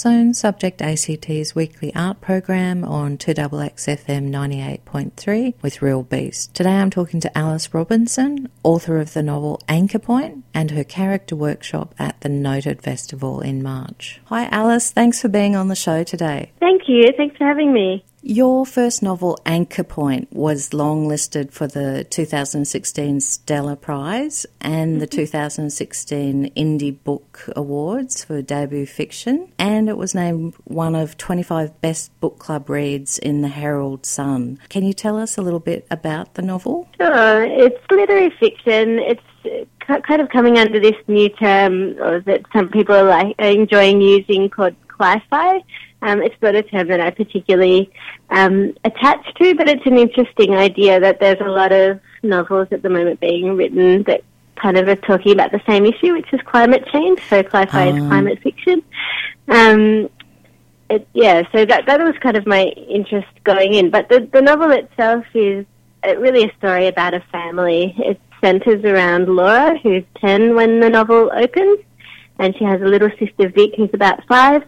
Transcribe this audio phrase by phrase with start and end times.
[0.00, 6.54] Zone, Subject ACT's weekly art program on 2XXFM 98.3 with Real Beast.
[6.54, 11.34] Today I'm talking to Alice Robinson, author of the novel Anchor Point, and her character
[11.34, 14.20] workshop at the Noted Festival in March.
[14.26, 16.52] Hi Alice, thanks for being on the show today.
[16.60, 18.04] Thank you, thanks for having me.
[18.30, 25.20] Your first novel, Anchor Point, was longlisted for the 2016 Stella Prize and the mm-hmm.
[25.20, 32.20] 2016 Indie Book Awards for debut fiction, and it was named one of 25 best
[32.20, 34.58] book club reads in the Herald Sun.
[34.68, 36.86] Can you tell us a little bit about the novel?
[37.00, 37.44] Sure.
[37.44, 38.98] It's literary fiction.
[38.98, 39.22] It's
[39.86, 44.76] kind of coming under this new term that some people are like enjoying using called
[44.98, 45.62] cli-fi
[46.02, 47.90] um, it's not a term that I particularly
[48.30, 52.82] um, attach to, but it's an interesting idea that there's a lot of novels at
[52.82, 54.22] the moment being written that
[54.56, 57.20] kind of are talking about the same issue, which is climate change.
[57.28, 57.96] So cli-fi um.
[57.96, 58.82] is climate fiction.
[59.48, 60.08] Um,
[60.90, 63.90] it, yeah, so that that was kind of my interest going in.
[63.90, 65.66] But the the novel itself is
[66.04, 67.94] really a story about a family.
[67.98, 71.80] It centres around Laura, who's ten when the novel opens,
[72.38, 74.62] and she has a little sister Vic, who's about five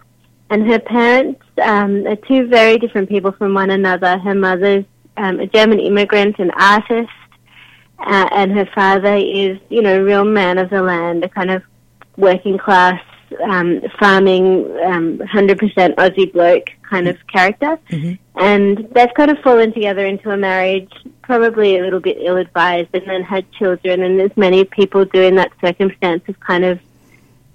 [0.50, 4.18] and her parents um, are two very different people from one another.
[4.18, 4.84] Her mother's
[5.16, 7.10] um, a German immigrant, an artist,
[7.98, 11.50] uh, and her father is, you know, a real man of the land, a kind
[11.50, 11.62] of
[12.16, 13.00] working class,
[13.44, 17.78] um, farming, um, 100% Aussie bloke kind of character.
[17.90, 18.14] Mm-hmm.
[18.42, 20.90] And they've kind of fallen together into a marriage,
[21.22, 24.02] probably a little bit ill advised, and then had children.
[24.02, 26.80] And as many people do in that circumstance, have kind of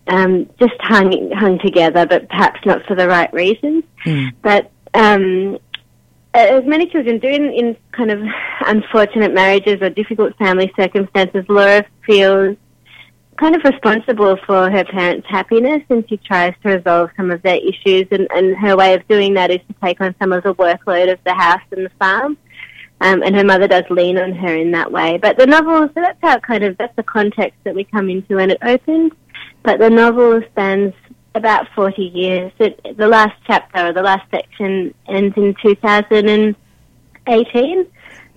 [0.08, 3.84] um, just hung hung together, but perhaps not for the right reasons.
[4.06, 4.34] Mm.
[4.42, 5.58] But um,
[6.34, 8.22] as many children do in, in kind of
[8.66, 12.58] unfortunate marriages or difficult family circumstances, Laura feels
[13.38, 17.58] kind of responsible for her parents' happiness and she tries to resolve some of their
[17.58, 20.54] issues and, and her way of doing that is to take on some of the
[20.56, 22.38] workload of the house and the farm.
[23.02, 25.18] Um, and her mother does lean on her in that way.
[25.18, 28.10] But the novel, so that's how it kind of, that's the context that we come
[28.10, 29.12] into and it opens.
[29.66, 30.94] But the novel spans
[31.34, 32.54] about 40 years.
[32.60, 37.88] It, the last chapter, or the last section, ends in 2018,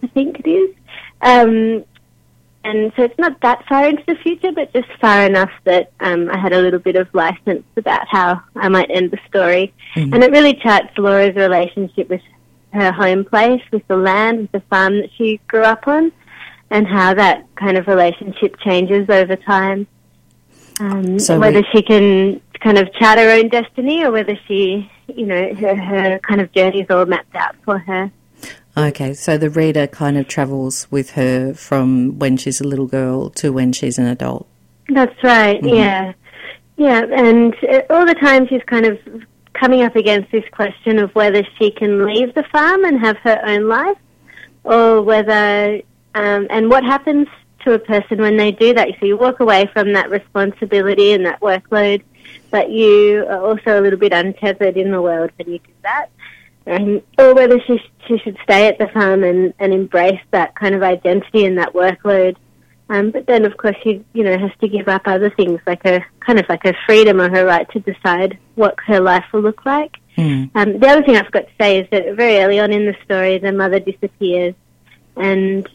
[0.02, 0.74] I think it is.
[1.20, 1.84] Um,
[2.64, 6.28] and so it's not that far into the future, but just far enough that um,
[6.30, 9.72] I had a little bit of license about how I might end the story.
[9.94, 10.12] Mm-hmm.
[10.12, 12.20] And it really charts Laura's relationship with
[12.72, 16.12] her home place, with the land, with the farm that she grew up on,
[16.70, 19.86] and how that kind of relationship changes over time.
[20.80, 21.68] Um, so whether we...
[21.72, 26.18] she can kind of chart her own destiny or whether she, you know, her, her
[26.20, 28.10] kind of journey is all mapped out for her.
[28.76, 33.30] Okay, so the reader kind of travels with her from when she's a little girl
[33.30, 34.46] to when she's an adult.
[34.88, 35.74] That's right, mm-hmm.
[35.74, 36.12] yeah.
[36.76, 38.98] Yeah, and uh, all the time she's kind of
[39.52, 43.40] coming up against this question of whether she can leave the farm and have her
[43.44, 43.98] own life
[44.62, 45.80] or whether,
[46.14, 47.26] um, and what happens
[47.64, 48.88] to a person when they do that.
[49.00, 52.02] So you walk away from that responsibility and that workload,
[52.50, 56.06] but you are also a little bit untethered in the world when you do that.
[56.66, 60.74] Um, or whether she, she should stay at the farm and, and embrace that kind
[60.74, 62.36] of identity and that workload.
[62.90, 65.82] Um, but then, of course, she you know has to give up other things like
[65.84, 69.42] her kind of like her freedom or her right to decide what her life will
[69.42, 69.96] look like.
[70.16, 70.50] Mm.
[70.54, 72.96] Um, the other thing I forgot to say is that very early on in the
[73.04, 74.54] story, the mother disappears,
[75.16, 75.68] and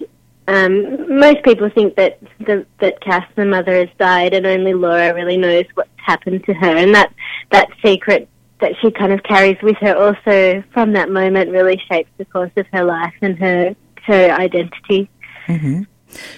[0.48, 5.14] um, most people think that the, that Cass, the mother, has died, and only Laura
[5.14, 6.76] really knows what's happened to her.
[6.76, 7.14] And that
[7.52, 8.28] that secret
[8.60, 12.52] that she kind of carries with her, also from that moment, really shapes the course
[12.58, 13.76] of her life and her
[14.06, 15.10] her identity.
[15.48, 15.84] Mm-hmm.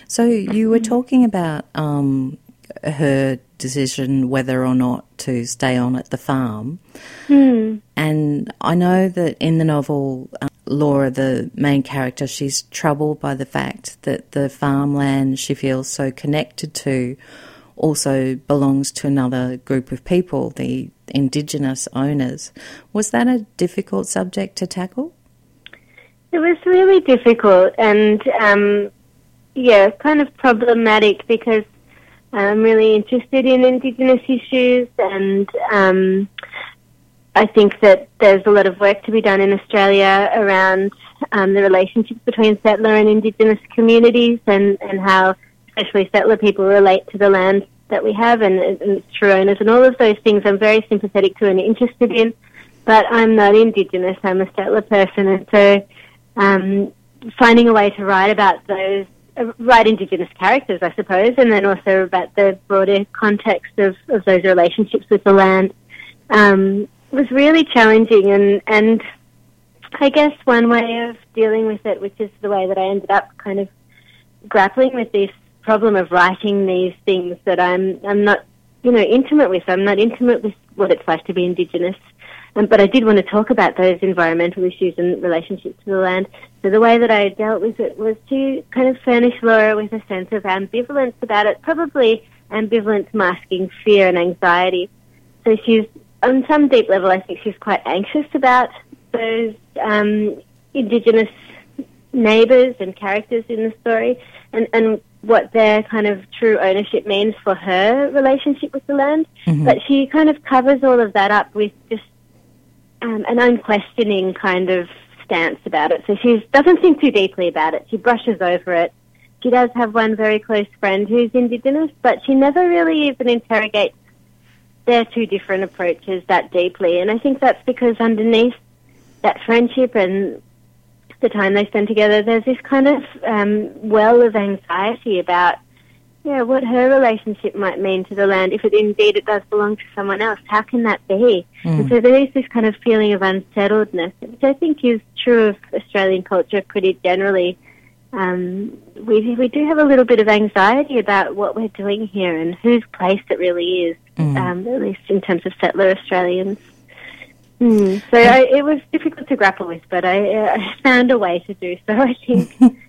[0.08, 2.38] So you were talking about um,
[2.84, 6.80] her decision whether or not to stay on at the farm,
[7.28, 7.82] mm.
[7.96, 10.30] and I know that in the novel.
[10.42, 15.88] Um, Laura, the main character, she's troubled by the fact that the farmland she feels
[15.88, 17.16] so connected to
[17.76, 22.52] also belongs to another group of people, the Indigenous owners.
[22.94, 25.14] Was that a difficult subject to tackle?
[26.32, 28.92] It was really difficult and, um,
[29.54, 31.64] yeah, kind of problematic because
[32.34, 36.30] I'm really interested in Indigenous issues and um,
[37.36, 40.92] I think that there's a lot of work to be done in Australia around
[41.32, 45.36] um, the relationships between settler and Indigenous communities and, and how
[45.78, 49.70] especially settler people relate to the land that we have and, and true owners and
[49.70, 52.34] all of those things I'm very sympathetic to and interested in.
[52.86, 55.88] But I'm not Indigenous, I'm a settler person and so
[56.38, 56.94] um,
[57.38, 59.06] finding a way to write about those
[59.60, 64.44] write Indigenous characters, I suppose, and then also about the broader context of, of those
[64.44, 65.74] relationships with the land
[66.30, 68.32] um, was really challenging.
[68.32, 69.04] And, and
[70.00, 73.12] I guess one way of dealing with it, which is the way that I ended
[73.12, 73.68] up kind of
[74.48, 78.46] grappling with this problem of writing these things that I'm, I'm not,
[78.84, 79.64] you know, intimate with.
[79.68, 81.96] I'm not intimate with what it's like to be Indigenous.
[82.56, 85.98] Um, but I did want to talk about those environmental issues and relationships to the
[85.98, 86.28] land.
[86.62, 89.92] So the way that I dealt with it was to kind of furnish Laura with
[89.92, 94.90] a sense of ambivalence about it, probably ambivalence masking fear and anxiety.
[95.44, 95.86] So she's,
[96.24, 98.70] on some deep level, I think she's quite anxious about
[99.12, 100.42] those um,
[100.74, 101.30] Indigenous
[102.14, 104.22] neighbours and characters in the story
[104.54, 109.26] and, and what their kind of true ownership means for her relationship with the land.
[109.46, 109.66] Mm-hmm.
[109.66, 112.04] But she kind of covers all of that up with just
[113.02, 114.88] um, an unquestioning kind of
[115.24, 116.04] stance about it.
[116.08, 117.88] So she doesn't think too deeply about it.
[117.90, 118.94] She brushes over it.
[119.44, 123.98] She does have one very close friend who's Indigenous, but she never really even interrogates
[124.86, 127.00] their two different approaches that deeply.
[127.00, 128.56] And I think that's because underneath
[129.24, 130.42] that friendship and
[131.22, 135.56] the time they spend together, there's this kind of um, well of anxiety about
[136.26, 139.76] yeah, what her relationship might mean to the land if it indeed it does belong
[139.76, 140.40] to someone else.
[140.48, 141.46] How can that be?
[141.64, 141.82] Mm.
[141.82, 145.50] And so there is this kind of feeling of unsettledness, which I think is true
[145.50, 147.60] of Australian culture pretty generally.
[148.12, 152.36] Um, we we do have a little bit of anxiety about what we're doing here
[152.36, 154.36] and whose place it really is, mm.
[154.36, 156.58] um, at least in terms of settler Australians.
[157.62, 158.02] Mm.
[158.10, 161.44] So I, it was difficult to grapple with, but I, uh, I found a way
[161.46, 161.94] to do so.
[161.94, 162.80] I think.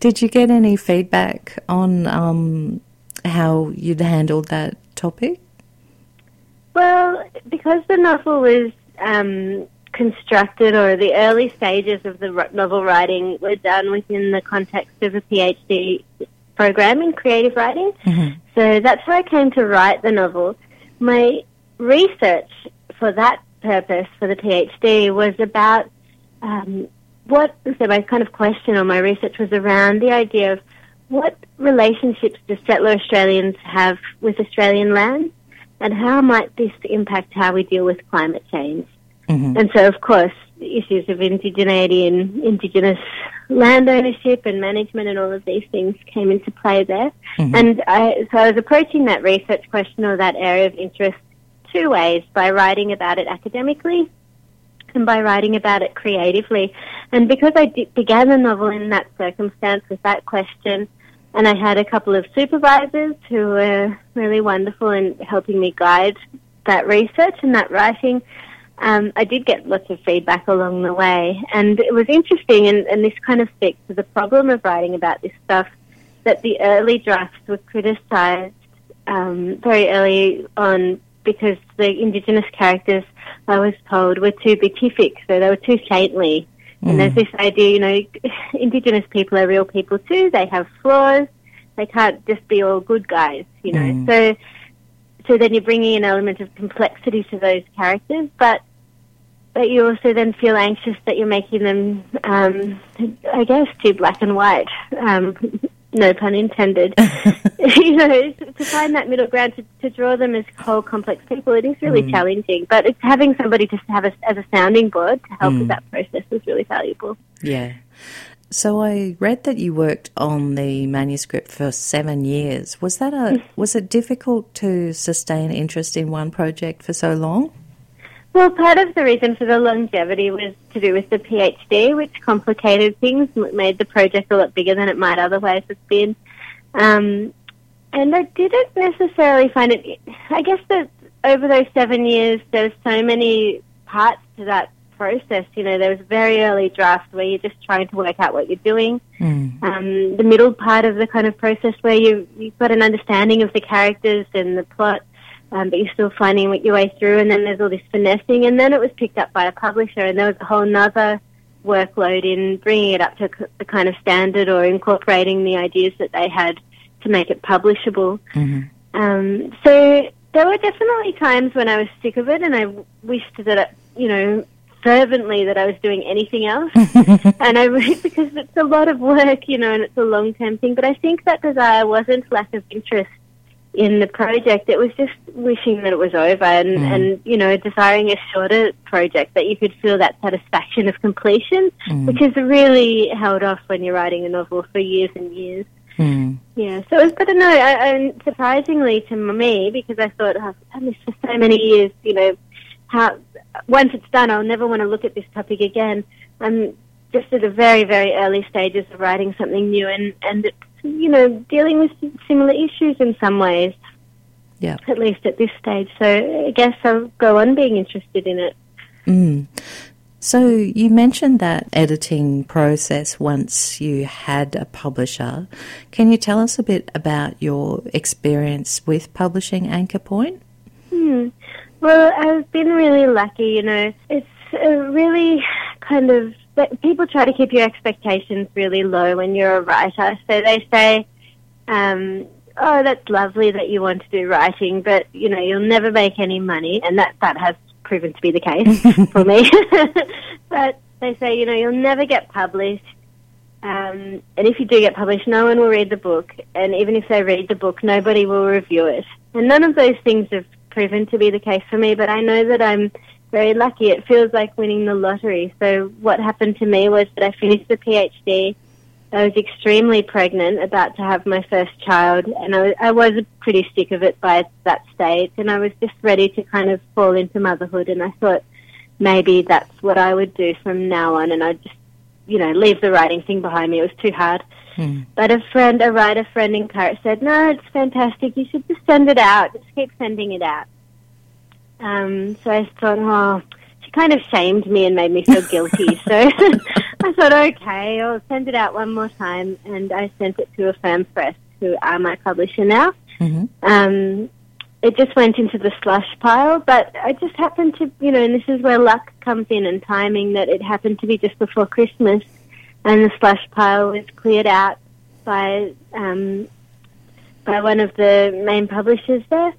[0.00, 2.80] Did you get any feedback on um,
[3.24, 5.40] how you'd handled that topic?
[6.74, 13.38] Well, because the novel was um, constructed, or the early stages of the novel writing
[13.40, 16.04] were done within the context of a PhD
[16.56, 17.92] program in creative writing.
[18.04, 18.38] Mm-hmm.
[18.54, 20.56] So that's how I came to write the novel.
[20.98, 21.42] My
[21.78, 22.50] research
[22.98, 25.90] for that purpose, for the PhD, was about
[26.42, 26.88] um,
[27.26, 30.60] what so my kind of question or my research was around the idea of
[31.08, 35.32] what relationships do settler Australians have with Australian land,
[35.80, 38.86] and how might this impact how we deal with climate change?
[39.28, 39.56] Mm-hmm.
[39.56, 42.98] And so, of course, the issues of indigeneity and indigenous
[43.48, 47.10] land ownership and management and all of these things came into play there.
[47.38, 47.54] Mm-hmm.
[47.54, 51.18] And I, so I was approaching that research question or that area of interest
[51.72, 54.10] two ways by writing about it academically
[54.94, 56.74] and by writing about it creatively.
[57.12, 60.88] And because I began the novel in that circumstance with that question,
[61.34, 66.16] and I had a couple of supervisors who were really wonderful in helping me guide
[66.66, 68.22] that research and that writing,
[68.78, 71.42] um, I did get lots of feedback along the way.
[71.52, 74.94] And it was interesting, and, and this kind of speaks to the problem of writing
[74.94, 75.68] about this stuff,
[76.22, 78.54] that the early drafts were criticised
[79.06, 83.04] um, very early on because the Indigenous characters
[83.48, 86.48] I was told were too beatific, so they were too saintly.
[86.82, 86.90] Mm.
[86.90, 87.14] And there's mm.
[87.16, 88.00] this idea, you know,
[88.54, 90.30] Indigenous people are real people too.
[90.30, 91.28] They have flaws.
[91.76, 93.80] They can't just be all good guys, you know.
[93.80, 94.06] Mm.
[94.06, 94.36] So,
[95.26, 98.60] so then you're bringing an element of complexity to those characters, but
[99.54, 102.80] but you also then feel anxious that you're making them, um,
[103.32, 104.66] I guess, too black and white.
[104.98, 105.60] Um,
[105.94, 106.94] no pun intended,
[107.58, 111.52] you know, to find that middle ground to, to draw them as whole complex people,
[111.52, 112.10] it is really mm.
[112.10, 112.66] challenging.
[112.68, 115.60] But it's having somebody to have a, as a sounding board to help mm.
[115.60, 117.16] with that process was really valuable.
[117.42, 117.74] Yeah.
[118.50, 122.80] So I read that you worked on the manuscript for seven years.
[122.80, 127.52] Was that a was it difficult to sustain interest in one project for so long?
[128.34, 132.20] Well, part of the reason for the longevity was to do with the PhD, which
[132.20, 136.16] complicated things, made the project a lot bigger than it might otherwise have been.
[136.74, 137.32] Um,
[137.92, 140.00] and I didn't necessarily find it.
[140.30, 140.90] I guess that
[141.22, 145.46] over those seven years, there's so many parts to that process.
[145.54, 148.34] You know, there was a very early draft where you're just trying to work out
[148.34, 149.00] what you're doing.
[149.20, 149.62] Mm.
[149.62, 153.44] Um, the middle part of the kind of process where you you've got an understanding
[153.44, 155.02] of the characters and the plot
[155.54, 157.20] um, but you're still finding your way through.
[157.20, 160.00] And then there's all this finessing, and then it was picked up by a publisher,
[160.00, 161.20] and there was a whole nother
[161.64, 166.12] workload in bringing it up to the kind of standard or incorporating the ideas that
[166.12, 166.60] they had
[167.02, 168.18] to make it publishable.
[168.34, 169.00] Mm-hmm.
[169.00, 172.66] Um, so there were definitely times when I was sick of it, and I
[173.04, 174.44] wished that you know
[174.82, 176.72] fervently that I was doing anything else.
[176.74, 177.68] and I
[178.02, 180.74] because it's a lot of work, you know, and it's a long term thing.
[180.74, 183.10] But I think that desire wasn't lack of interest
[183.74, 184.68] in the project.
[184.68, 186.94] It was just wishing that it was over and, mm.
[186.94, 191.70] and you know, desiring a shorter project that you could feel that satisfaction of completion,
[191.88, 192.06] mm.
[192.06, 195.66] which is really held off when you're writing a novel for years and years.
[195.98, 196.38] Mm.
[196.56, 200.48] Yeah, so it was, but no, I, I, surprisingly to me, because I thought oh,
[200.48, 202.36] I've done this for so many years, you know,
[202.86, 203.18] how
[203.68, 206.04] once it's done, I'll never want to look at this topic again.
[206.40, 206.76] I'm
[207.12, 211.08] just at the very, very early stages of writing something new, and and it's, you
[211.08, 211.90] know dealing with
[212.28, 213.74] similar issues in some ways.
[214.60, 214.76] Yeah.
[214.86, 218.56] At least at this stage, so I guess I'll go on being interested in it.
[219.06, 219.46] Mm.
[220.20, 225.48] So you mentioned that editing process once you had a publisher.
[225.90, 230.40] Can you tell us a bit about your experience with publishing Anchor Point?
[230.88, 231.28] Hmm.
[231.80, 233.48] Well, I've been really lucky.
[233.48, 235.44] You know, it's a really
[235.80, 236.34] kind of
[236.82, 240.18] people try to keep your expectations really low when you're a writer.
[240.28, 241.06] So they say,
[241.68, 245.90] um, "Oh, that's lovely that you want to do writing, but you know, you'll never
[245.90, 248.80] make any money," and that that has proven to be the case
[249.12, 249.50] for me.
[250.48, 252.84] but they say, you know, you'll never get published.
[253.62, 256.32] Um, and if you do get published, no one will read the book.
[256.54, 259.04] And even if they read the book, nobody will review it.
[259.32, 262.20] And none of those things have proven to be the case for me, but I
[262.20, 262.90] know that I'm
[263.38, 263.90] very lucky.
[263.90, 265.54] It feels like winning the lottery.
[265.60, 268.56] So what happened to me was that I finished the PhD
[269.14, 273.70] I was extremely pregnant, about to have my first child, and I, I was pretty
[273.74, 277.14] sick of it by that stage, and I was just ready to kind of fall
[277.14, 278.42] into motherhood, and I thought
[278.98, 281.76] maybe that's what I would do from now on, and I'd just,
[282.26, 283.78] you know, leave the writing thing behind me.
[283.78, 284.42] It was too hard.
[284.74, 285.02] Hmm.
[285.14, 288.36] But a friend, a writer friend in Paris said, no, it's fantastic.
[288.36, 289.52] You should just send it out.
[289.52, 290.66] Just keep sending it out.
[291.84, 293.42] Um, so I thought, oh,
[293.84, 295.96] she kind of shamed me and made me feel guilty.
[296.08, 296.30] so
[297.04, 300.70] I thought, okay, I'll send it out one more time, and I sent it to
[300.70, 302.94] Affirm Press, who are my publisher now.
[303.20, 303.44] Mm-hmm.
[303.62, 304.30] Um,
[304.82, 308.34] it just went into the slush pile, but I just happened to, you know, and
[308.34, 311.66] this is where luck comes in and timing, that it happened to be just before
[311.66, 312.22] Christmas,
[312.84, 314.78] and the slush pile was cleared out
[315.24, 316.48] by um,
[317.44, 319.52] by one of the main publishers there.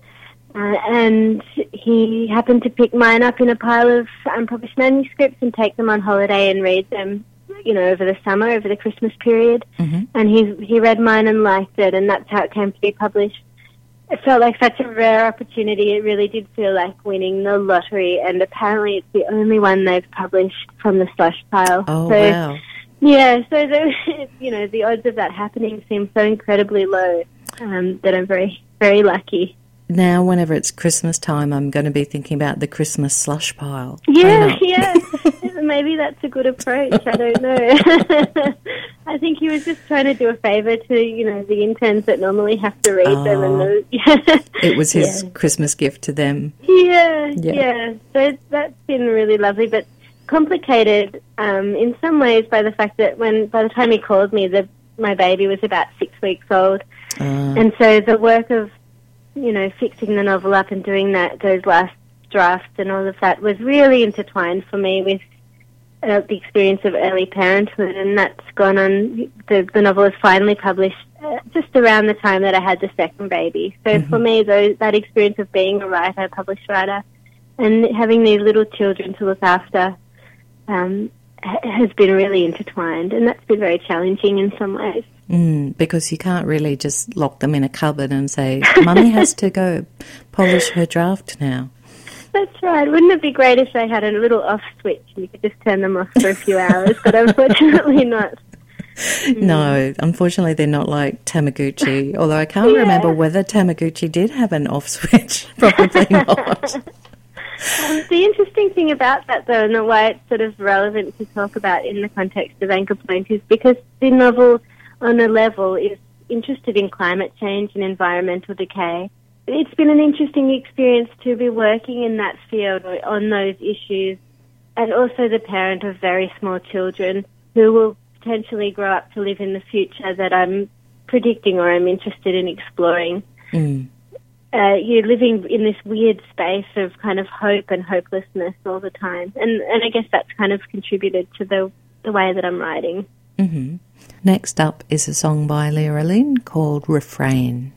[0.55, 1.43] Uh, and
[1.73, 5.89] he happened to pick mine up in a pile of unpublished manuscripts and take them
[5.89, 7.25] on holiday and read them
[7.63, 10.03] you know, over the summer, over the Christmas period, mm-hmm.
[10.13, 12.91] and he he read mine and liked it, and that's how it came to be
[12.91, 13.41] published.
[14.09, 15.93] It felt like such a rare opportunity.
[15.93, 20.09] It really did feel like winning the lottery, and apparently it's the only one they've
[20.11, 21.83] published from the slush pile.
[21.87, 22.57] Oh so, wow!
[22.99, 27.23] Yeah, so the you know the odds of that happening seem so incredibly low
[27.61, 29.57] um, that I'm very very lucky.
[29.87, 33.99] Now, whenever it's Christmas time, I'm going to be thinking about the Christmas slush pile.
[34.07, 34.95] Yeah, yeah.
[35.61, 37.01] maybe that's a good approach.
[37.05, 38.53] I don't know.
[39.07, 42.05] I think he was just trying to do a favour to you know the interns
[42.05, 43.67] that normally have to read them, and oh.
[43.67, 44.39] the, yeah.
[44.63, 45.29] it was his yeah.
[45.31, 46.53] Christmas gift to them.
[46.61, 47.93] Yeah, yeah, yeah.
[48.13, 49.85] So that's been really lovely, but
[50.27, 54.33] complicated um, in some ways by the fact that when by the time he called
[54.33, 56.81] me, the my baby was about six weeks old,
[57.19, 57.23] uh.
[57.23, 58.71] and so the work of
[59.35, 61.93] you know fixing the novel up and doing that those last
[62.29, 65.21] drafts and all of that was really intertwined for me with
[66.03, 69.31] uh, the experience of early parenthood, and that's gone on.
[69.47, 72.91] The, the novel was finally published uh, just around the time that I had the
[72.95, 73.75] second baby.
[73.83, 74.09] So mm-hmm.
[74.09, 77.03] for me, those, that experience of being a writer, a published writer,
[77.57, 79.95] and having these little children to look after
[80.67, 81.09] um,
[81.63, 85.03] has been really intertwined, and that's been very challenging in some ways.
[85.29, 89.33] Mm, because you can't really just lock them in a cupboard and say, "Mummy has
[89.35, 89.85] to go
[90.31, 91.69] polish her draft now."
[92.31, 92.89] That's right.
[92.89, 95.55] Wouldn't it be great if they had a little off switch and you could just
[95.63, 96.97] turn them off for a few hours?
[97.03, 98.33] But unfortunately not.
[99.35, 102.15] No, unfortunately they're not like Tamagotchi.
[102.15, 102.79] Although I can't yeah.
[102.79, 105.47] remember whether Tamagotchi did have an off switch.
[105.57, 106.75] Probably not.
[107.85, 111.55] Um, the interesting thing about that, though, and why it's sort of relevant to talk
[111.55, 114.61] about in the context of Anchor Point, is because the novel,
[115.01, 115.97] on a level, is
[116.29, 119.09] interested in climate change and environmental decay
[119.47, 124.17] it's been an interesting experience to be working in that field on those issues
[124.75, 129.39] and also the parent of very small children who will potentially grow up to live
[129.39, 130.69] in the future that I'm
[131.07, 133.23] predicting or I'm interested in exploring.
[133.53, 133.87] Mm.
[134.55, 138.89] Uh, you're living in this weird space of kind of hope and hopelessness all the
[138.89, 141.71] time, and and I guess that's kind of contributed to the
[142.03, 143.05] the way that I'm writing.
[143.37, 143.77] Mm-hmm.
[144.23, 147.73] Next up is a song by Leora Lynn called Refrain.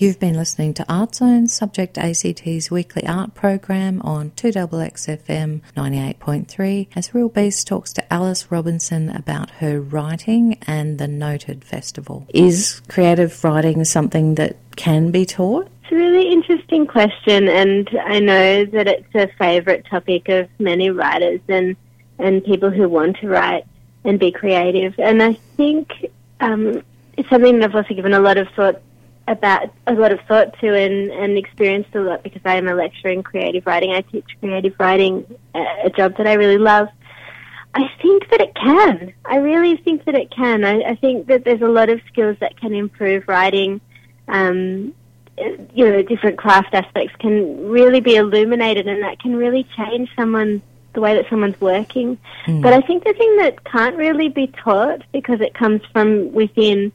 [0.00, 7.12] You've been listening to Art Zone, Subject ACT's weekly art program on 2XXFM 98.3 as
[7.12, 12.28] Real Beast talks to Alice Robinson about her writing and the Noted Festival.
[12.32, 15.68] Is creative writing something that can be taught?
[15.82, 20.90] It's a really interesting question, and I know that it's a favourite topic of many
[20.90, 21.74] writers and,
[22.20, 23.64] and people who want to write
[24.04, 24.94] and be creative.
[25.00, 25.90] And I think
[26.38, 26.84] um,
[27.16, 28.80] it's something that I've also given a lot of thought
[29.28, 32.74] about a lot of thought to and, and experienced a lot because I am a
[32.74, 33.92] lecturer in creative writing.
[33.92, 36.88] I teach creative writing, a job that I really love.
[37.74, 39.12] I think that it can.
[39.24, 40.64] I really think that it can.
[40.64, 43.80] I, I think that there's a lot of skills that can improve writing.
[44.26, 44.94] Um,
[45.74, 50.62] you know, different craft aspects can really be illuminated, and that can really change someone
[50.94, 52.18] the way that someone's working.
[52.46, 52.62] Mm.
[52.62, 56.90] But I think the thing that can't really be taught because it comes from within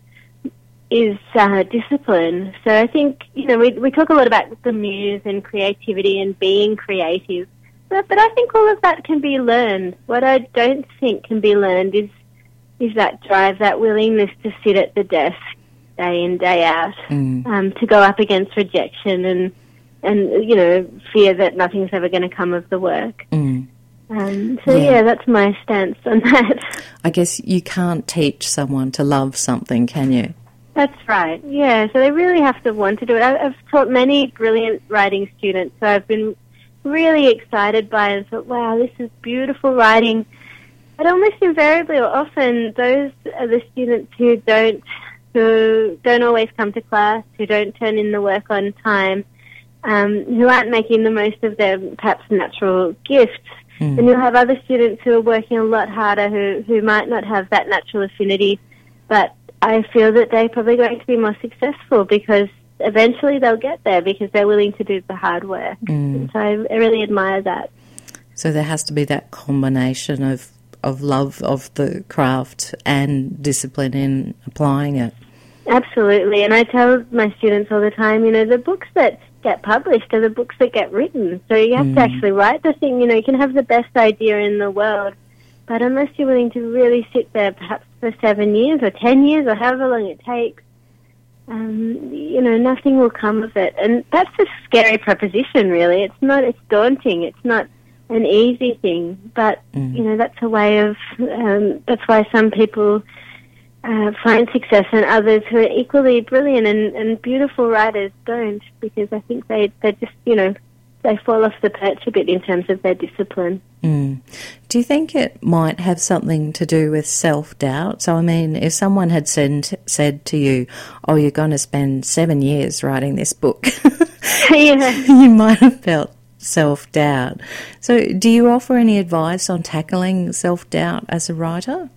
[0.94, 2.54] is uh, discipline.
[2.64, 6.22] So I think, you know, we, we talk a lot about the muse and creativity
[6.22, 7.48] and being creative,
[7.90, 9.96] but, but I think all of that can be learned.
[10.06, 12.10] What I don't think can be learned is,
[12.80, 15.42] is that drive, that willingness to sit at the desk
[15.98, 17.46] day in, day out, Mm.
[17.46, 19.52] um, to go up against rejection and,
[20.04, 23.26] and, you know, fear that nothing's ever going to come of the work.
[23.32, 23.68] Mm.
[24.10, 24.92] Um, so Yeah.
[24.92, 26.60] yeah, that's my stance on that.
[27.04, 30.34] I guess you can't teach someone to love something, can you?
[30.74, 31.42] That's right.
[31.46, 33.22] Yeah, so they really have to want to do it.
[33.22, 36.36] I've taught many brilliant writing students, so I've been
[36.84, 40.26] really excited by it and thought, wow, this is beautiful writing.
[40.98, 44.84] But almost invariably or often, those are the students who don't
[45.34, 49.26] who don't always come to class, who don't turn in the work on time,
[49.84, 53.34] um, who aren't making the most of their perhaps natural gifts.
[53.80, 53.98] Mm.
[53.98, 57.24] And you'll have other students who are working a lot harder who, who might not
[57.24, 58.60] have that natural affinity,
[59.08, 62.50] but I feel that they're probably going to be more successful because
[62.80, 65.78] eventually they'll get there because they're willing to do the hard work.
[65.86, 66.32] Mm.
[66.34, 67.72] So I, really admire that.
[68.36, 70.50] So there has to be that combination of,
[70.84, 75.14] of love of the craft and discipline in applying it.
[75.68, 76.44] Absolutely.
[76.44, 80.14] And I tell my students all the time, you know, the books that get published
[80.14, 81.40] are the books that get written.
[81.48, 81.96] So you have Mm.
[81.96, 83.00] to actually write the thing.
[83.00, 85.14] You know, you can have the best idea in the world,
[85.68, 89.48] but unless you're willing to really sit there perhaps for seven years or ten years
[89.48, 90.62] or however long it takes,
[91.48, 93.74] um, you know, nothing will come of it.
[93.80, 96.04] And that's a scary proposition, really.
[96.04, 97.24] It's not, it's daunting.
[97.24, 97.68] It's not
[98.10, 99.96] an easy thing, but, Mm.
[99.98, 103.02] you know, that's a way of, um, that's why some people
[103.86, 109.08] uh, find success and others who are equally brilliant and, and beautiful writers don't because
[109.14, 110.54] I think they, they're just, you know,
[111.04, 113.62] they fall off the perch a bit in terms of their discipline.
[113.84, 114.22] Mm.
[114.70, 118.02] Do you think it might have something to do with self doubt?
[118.02, 120.66] So, I mean, if someone had said, said to you,
[121.08, 123.68] Oh, you're going to spend seven years writing this book,
[124.50, 124.90] yeah.
[125.08, 127.42] you might have felt self doubt.
[127.82, 131.90] So, do you offer any advice on tackling self doubt as a writer?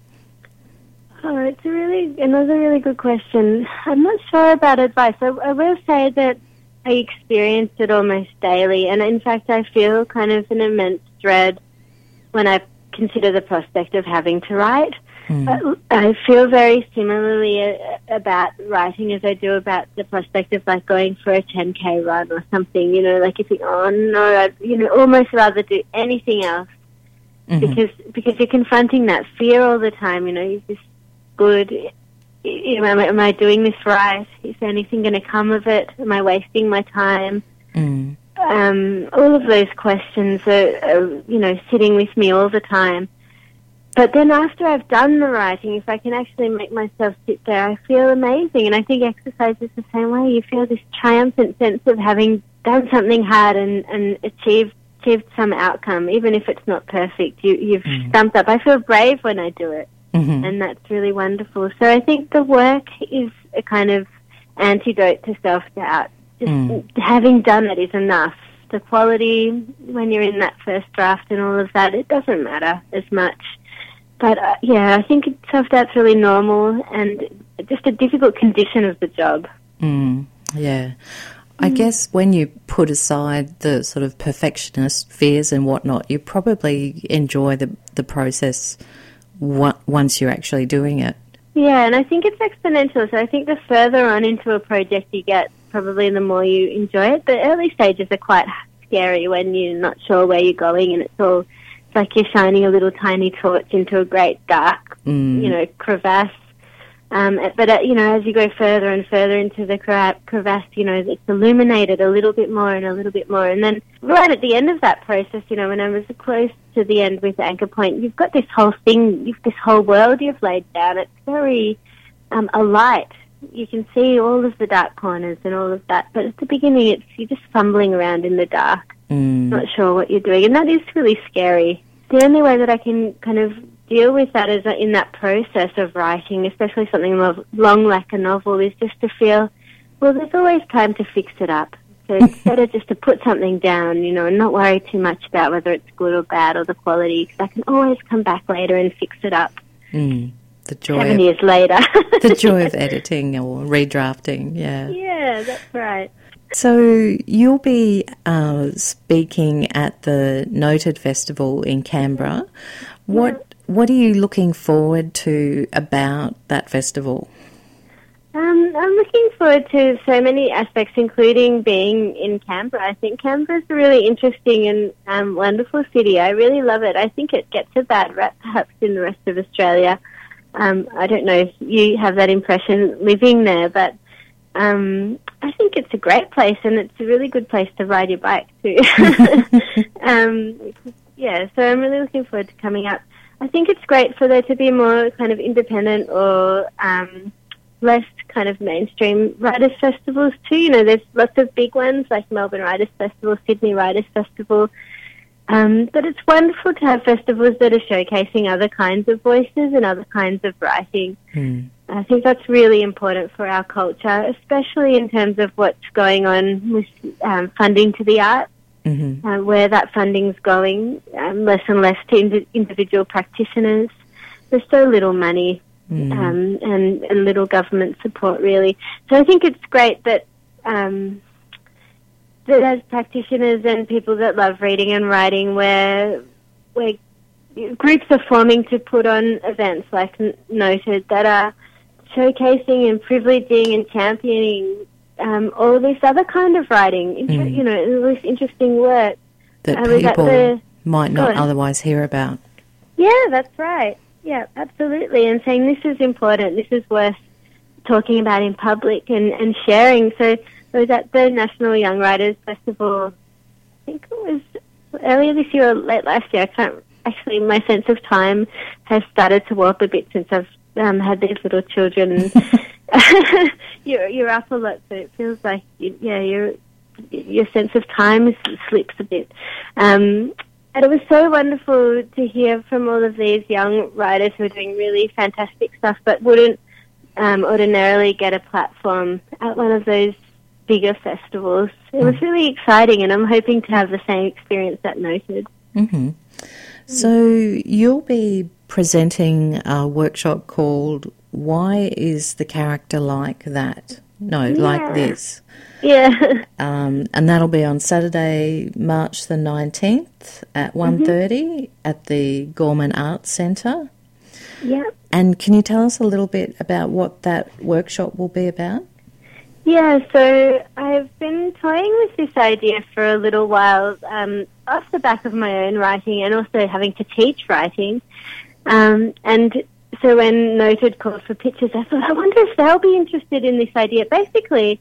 [1.23, 3.66] Oh, it's a really another really good question.
[3.85, 5.14] I'm not sure about advice.
[5.21, 6.38] I, I will say that
[6.87, 11.59] I experience it almost daily, and in fact, I feel kind of an immense dread
[12.31, 14.94] when I consider the prospect of having to write.
[15.27, 15.77] Mm.
[15.90, 20.87] I feel very similarly uh, about writing as I do about the prospect of like
[20.87, 22.94] going for a 10k run or something.
[22.94, 26.68] You know, like you think, oh no, I'd you know almost rather do anything else
[27.49, 27.61] Mhm.
[27.61, 30.29] because because you're confronting that fear all the time.
[30.29, 30.79] You know, is this
[31.37, 31.90] good?
[32.47, 34.27] You know, am, I- am I doing this right?
[34.45, 35.91] Is anything going to come of it?
[35.99, 37.43] Am I wasting my time?
[37.75, 38.17] Mm.
[38.39, 43.07] um, all of those questions are, are, you know, sitting with me all the time.
[43.95, 47.69] But then after I've done the writing, if I can actually make myself sit there,
[47.71, 48.67] I feel amazing.
[48.67, 50.31] And I think exercise is the same way.
[50.33, 55.53] You feel this triumphant sense of having done something hard and, and achieved achieved some
[55.53, 57.43] outcome, even if it's not perfect.
[57.45, 58.09] You, you've Mm.
[58.11, 58.49] stumped up.
[58.49, 60.47] I feel brave when I do it Mhm.
[60.47, 61.71] and that's really wonderful.
[61.79, 64.07] So I think the work is a kind of
[64.57, 66.11] antidote to self doubt.
[66.38, 66.85] Just Mm.
[66.97, 68.35] having done it is enough.
[68.71, 69.51] The quality
[69.87, 73.40] when you're in that first draft and all of that, it doesn't matter as much.
[74.19, 77.23] But uh, yeah, I think self doubt's really normal and
[77.69, 79.47] just a difficult condition of the job.
[79.81, 80.92] Mm, yeah.
[81.59, 87.03] I guess when you put aside the sort of perfectionist fears and whatnot, you probably
[87.09, 88.77] enjoy the, the process
[89.40, 91.16] once you're actually doing it.
[91.55, 93.11] Yeah, and I think it's exponential.
[93.11, 96.68] So I think the further on into a project you get, probably the more you
[96.68, 97.27] enjoy it.
[97.27, 98.46] The early stages are quite
[98.87, 102.66] scary when you're not sure where you're going, and it's all it's like you're shining
[102.66, 105.42] a little tiny torch into a great dark, Mm.
[105.42, 106.31] you know, crevasse.
[107.12, 109.79] Um, but uh, you know, as you go further and further into the
[110.27, 113.62] crevasse, you know, it's illuminated a little bit more and a little bit more, and
[113.62, 116.85] then right at the end of that process, you know, when I was close to
[116.85, 120.43] the end with Anchor Point, you've got this whole thing, you've this whole world you've
[120.43, 120.99] laid down.
[120.99, 121.79] It's very
[122.31, 123.11] um, alight.
[123.53, 126.47] You can see all of the dark corners and all of that, but at the
[126.47, 129.51] beginning, it's you're just fumbling around in the dark Mm.
[129.51, 131.83] not sure what you're doing, and that is really scary.
[132.11, 133.53] The only way that I can kind of
[133.89, 138.19] deal with that is in that process of writing, especially something lo- long like a
[138.19, 139.49] novel, is just to feel,
[140.01, 141.77] well, there's always time to fix it up.
[142.07, 145.27] So it's better just to put something down, you know, and not worry too much
[145.27, 148.49] about whether it's good or bad or the quality, because I can always come back
[148.49, 149.53] later and fix it up
[149.92, 150.33] Mm.
[150.64, 151.79] The joy, seven of, years later.
[152.23, 154.57] the joy of editing or redrafting.
[154.57, 154.88] Yeah.
[154.88, 156.11] yeah, that's right.
[156.53, 162.47] So you'll be uh, speaking at the Noted Festival in Canberra.
[163.07, 167.29] What What are you looking forward to about that festival?
[168.37, 172.90] Um, I'm looking forward to so many aspects, including being in Canberra.
[172.90, 176.20] I think Canberra's a really interesting and um, wonderful city.
[176.20, 176.96] I really love it.
[176.96, 179.99] I think it gets a bad rap perhaps in the rest of Australia.
[180.53, 183.94] Um, I don't know if you have that impression living there, but
[184.55, 188.11] um, I think it's a great place and it's a really good place to ride
[188.11, 188.77] your bike too.
[190.03, 190.75] um,
[191.16, 193.01] yeah, so I'm really looking forward to coming up.
[193.40, 197.33] I think it's great for there to be more kind of independent or um,
[197.81, 200.57] less kind of mainstream writers festivals too.
[200.57, 204.71] You know, there's lots of big ones like Melbourne Writers Festival, Sydney Writers Festival.
[205.49, 209.85] Um, but it's wonderful to have festivals that are showcasing other kinds of voices and
[209.85, 211.17] other kinds of writing.
[211.35, 211.71] Mm.
[211.89, 216.73] I think that's really important for our culture, especially in terms of what's going on
[216.73, 216.87] with
[217.23, 218.51] um, funding to the arts
[218.87, 223.91] hmm uh, where that funding's going, um, less and less to indi- individual practitioners.
[224.49, 226.12] There's so little money Mm.
[226.12, 228.77] um, and, and little government support, really.
[229.09, 230.27] So I think it's great that
[230.64, 231.22] um,
[232.46, 236.22] that as practitioners and people that love reading and writing, where
[236.75, 236.94] where
[237.79, 241.55] groups are forming to put on events like N- Noted that are
[242.14, 244.87] showcasing and privileging and championing
[245.18, 247.57] um, all this other kind of writing, inter- Mm.
[247.57, 249.16] you know, all this interesting work.
[249.62, 252.38] that at people the- might not otherwise hear about.
[252.96, 253.96] Yeah, that's right.
[254.27, 255.29] Yeah, absolutely.
[255.29, 257.15] And saying this is important, this is worth
[257.87, 260.12] talking about in public and, and sharing.
[260.19, 260.37] So
[260.75, 264.41] I was at the National Young Writers Festival, I think it was
[265.01, 266.43] earlier this year or late last year.
[266.43, 268.49] I can't actually, my sense of time
[268.83, 272.33] has started to warp a bit since I've um, had these little children.
[273.85, 276.55] you're, you're up a lot, so it feels like, you, yeah, your
[277.11, 278.35] your sense of time
[278.71, 279.31] slips a bit.
[279.77, 280.33] Um,
[280.77, 284.51] and it was so wonderful to hear from all of these young writers who are
[284.51, 286.61] doing really fantastic stuff, but wouldn't
[287.17, 290.12] um, ordinarily get a platform at one of those
[290.67, 291.71] bigger festivals.
[291.95, 295.47] It was really exciting, and I'm hoping to have the same experience at Noted.
[295.73, 296.11] hmm
[296.85, 304.93] So you'll be presenting a workshop called "Why Is the Character Like That?" No, like
[304.93, 305.41] this.
[305.83, 306.11] Yeah,
[306.59, 313.31] Um, and that'll be on Saturday, March the 19th at 1.30 at the Gorman Arts
[313.31, 313.91] Centre.
[314.62, 314.85] yeah.
[315.12, 318.85] And can you tell us a little bit about what that workshop will be about?
[319.65, 324.99] Yeah, so I've been toying with this idea for a little while, um, off the
[324.99, 328.01] back of my own writing and also having to teach writing.
[328.65, 329.62] Um, and
[330.03, 333.59] so when Noted called for pictures, I thought, I wonder if they'll be interested in
[333.59, 334.07] this idea.
[334.07, 334.81] Basically,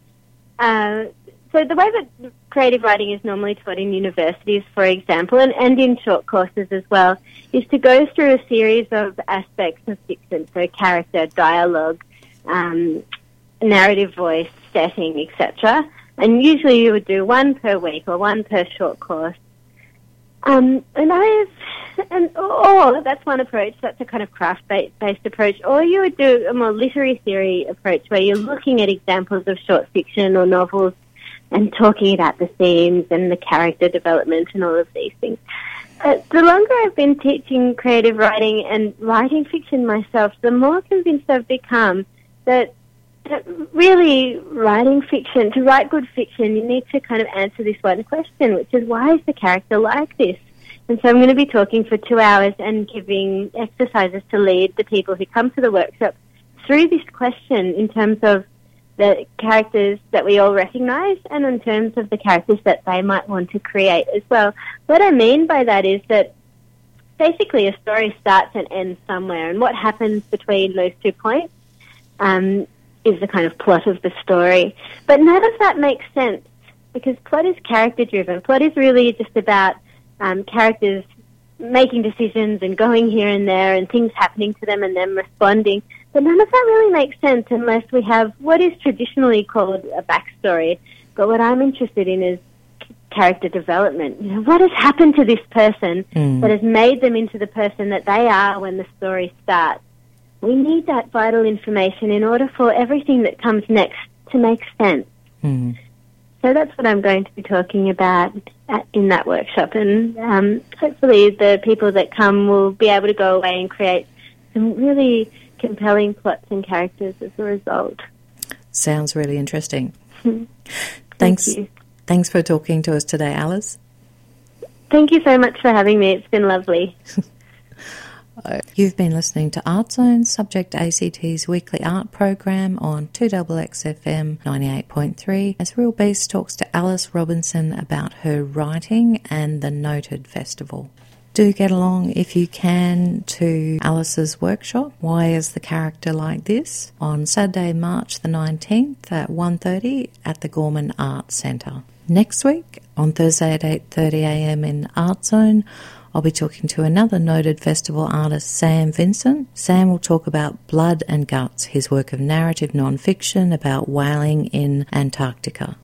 [0.60, 1.06] uh,
[1.52, 5.80] so the way that creative writing is normally taught in universities, for example, and, and
[5.80, 7.18] in short courses as well,
[7.54, 12.04] is to go through a series of aspects of fiction, so character, dialogue,
[12.46, 13.04] um,
[13.62, 15.90] narrative voice, setting, etc.
[16.18, 19.38] And usually you would do one per week or one per short course.
[20.46, 21.50] Um, and I've,
[22.12, 23.74] and or that's one approach.
[23.82, 25.60] That's a kind of craft-based approach.
[25.66, 29.58] Or you would do a more literary theory approach, where you're looking at examples of
[29.60, 30.94] short fiction or novels
[31.52, 35.38] and talking about the themes and the character development and all of these things.
[36.04, 41.30] Uh, the longer I've been teaching creative writing and writing fiction myself, the more convinced
[41.30, 42.06] I've become
[42.44, 42.74] that
[43.74, 48.04] really writing fiction, to write good fiction, you need to kind of answer this one
[48.04, 50.38] question, which is why is the character like this?
[50.88, 54.76] And so I'm going to be talking for two hours and giving exercises to lead
[54.76, 56.16] the people who come to the workshop
[56.68, 58.46] through this question in terms of
[58.98, 63.28] the characters that we all recognise and in terms of the characters that they might
[63.28, 64.54] want to create as well.
[64.86, 66.34] What I mean by that is that
[67.18, 71.54] basically a story starts and ends somewhere and what happens between those two points
[72.20, 72.68] um,
[73.06, 74.76] is the kind of plot of the story.
[75.08, 76.46] But none of that makes sense
[76.94, 78.42] because plot is character driven.
[78.42, 79.76] Plot is really just about
[80.20, 81.04] um, characters
[81.60, 85.82] making decisions and going here and there and things happening to them and them responding.
[86.12, 90.02] But none of that really makes sense unless we have what is traditionally called a
[90.04, 90.80] backstory.
[91.16, 92.40] But what I'm interested in is
[93.12, 94.22] character development.
[94.22, 96.42] You know, what has happened to this person Mm.
[96.42, 99.82] that has made them into the person that they are when the story starts?
[100.46, 103.98] We need that vital information in order for everything that comes next
[104.32, 105.08] to make sense.
[105.44, 105.78] Mm.
[106.42, 108.34] So that's what I'm going to be talking about
[108.70, 113.14] at, in that workshop, and um, hopefully the people that come will be able to
[113.14, 114.06] go away and create
[114.54, 118.00] some really compelling plots and characters as a result.
[118.72, 119.94] Sounds really interesting.
[120.22, 120.50] Thank
[121.18, 121.48] Thanks.
[121.48, 121.68] you.
[122.06, 123.80] Thanks for talking to us today, Alice.
[124.92, 126.12] Thank you so much for having me.
[126.12, 126.96] It's been lovely.
[128.76, 135.78] You've been listening to Art Zone, Subject ACT's weekly art program on 2XXFM 98.3 as
[135.78, 140.90] Real Beast talks to Alice Robinson about her writing and the Noted Festival.
[141.34, 144.94] Do get along if you can to Alice's workshop.
[145.00, 146.92] Why is the character like this?
[147.00, 151.84] On Saturday, March the 19th at 1.30 at the Gorman Arts Centre.
[152.08, 155.64] Next week, on Thursday at 8.30am in Art Zone,
[156.16, 159.50] I'll be talking to another noted festival artist, Sam Vincent.
[159.54, 164.86] Sam will talk about Blood and Guts, his work of narrative non-fiction about whaling in
[164.94, 165.76] Antarctica.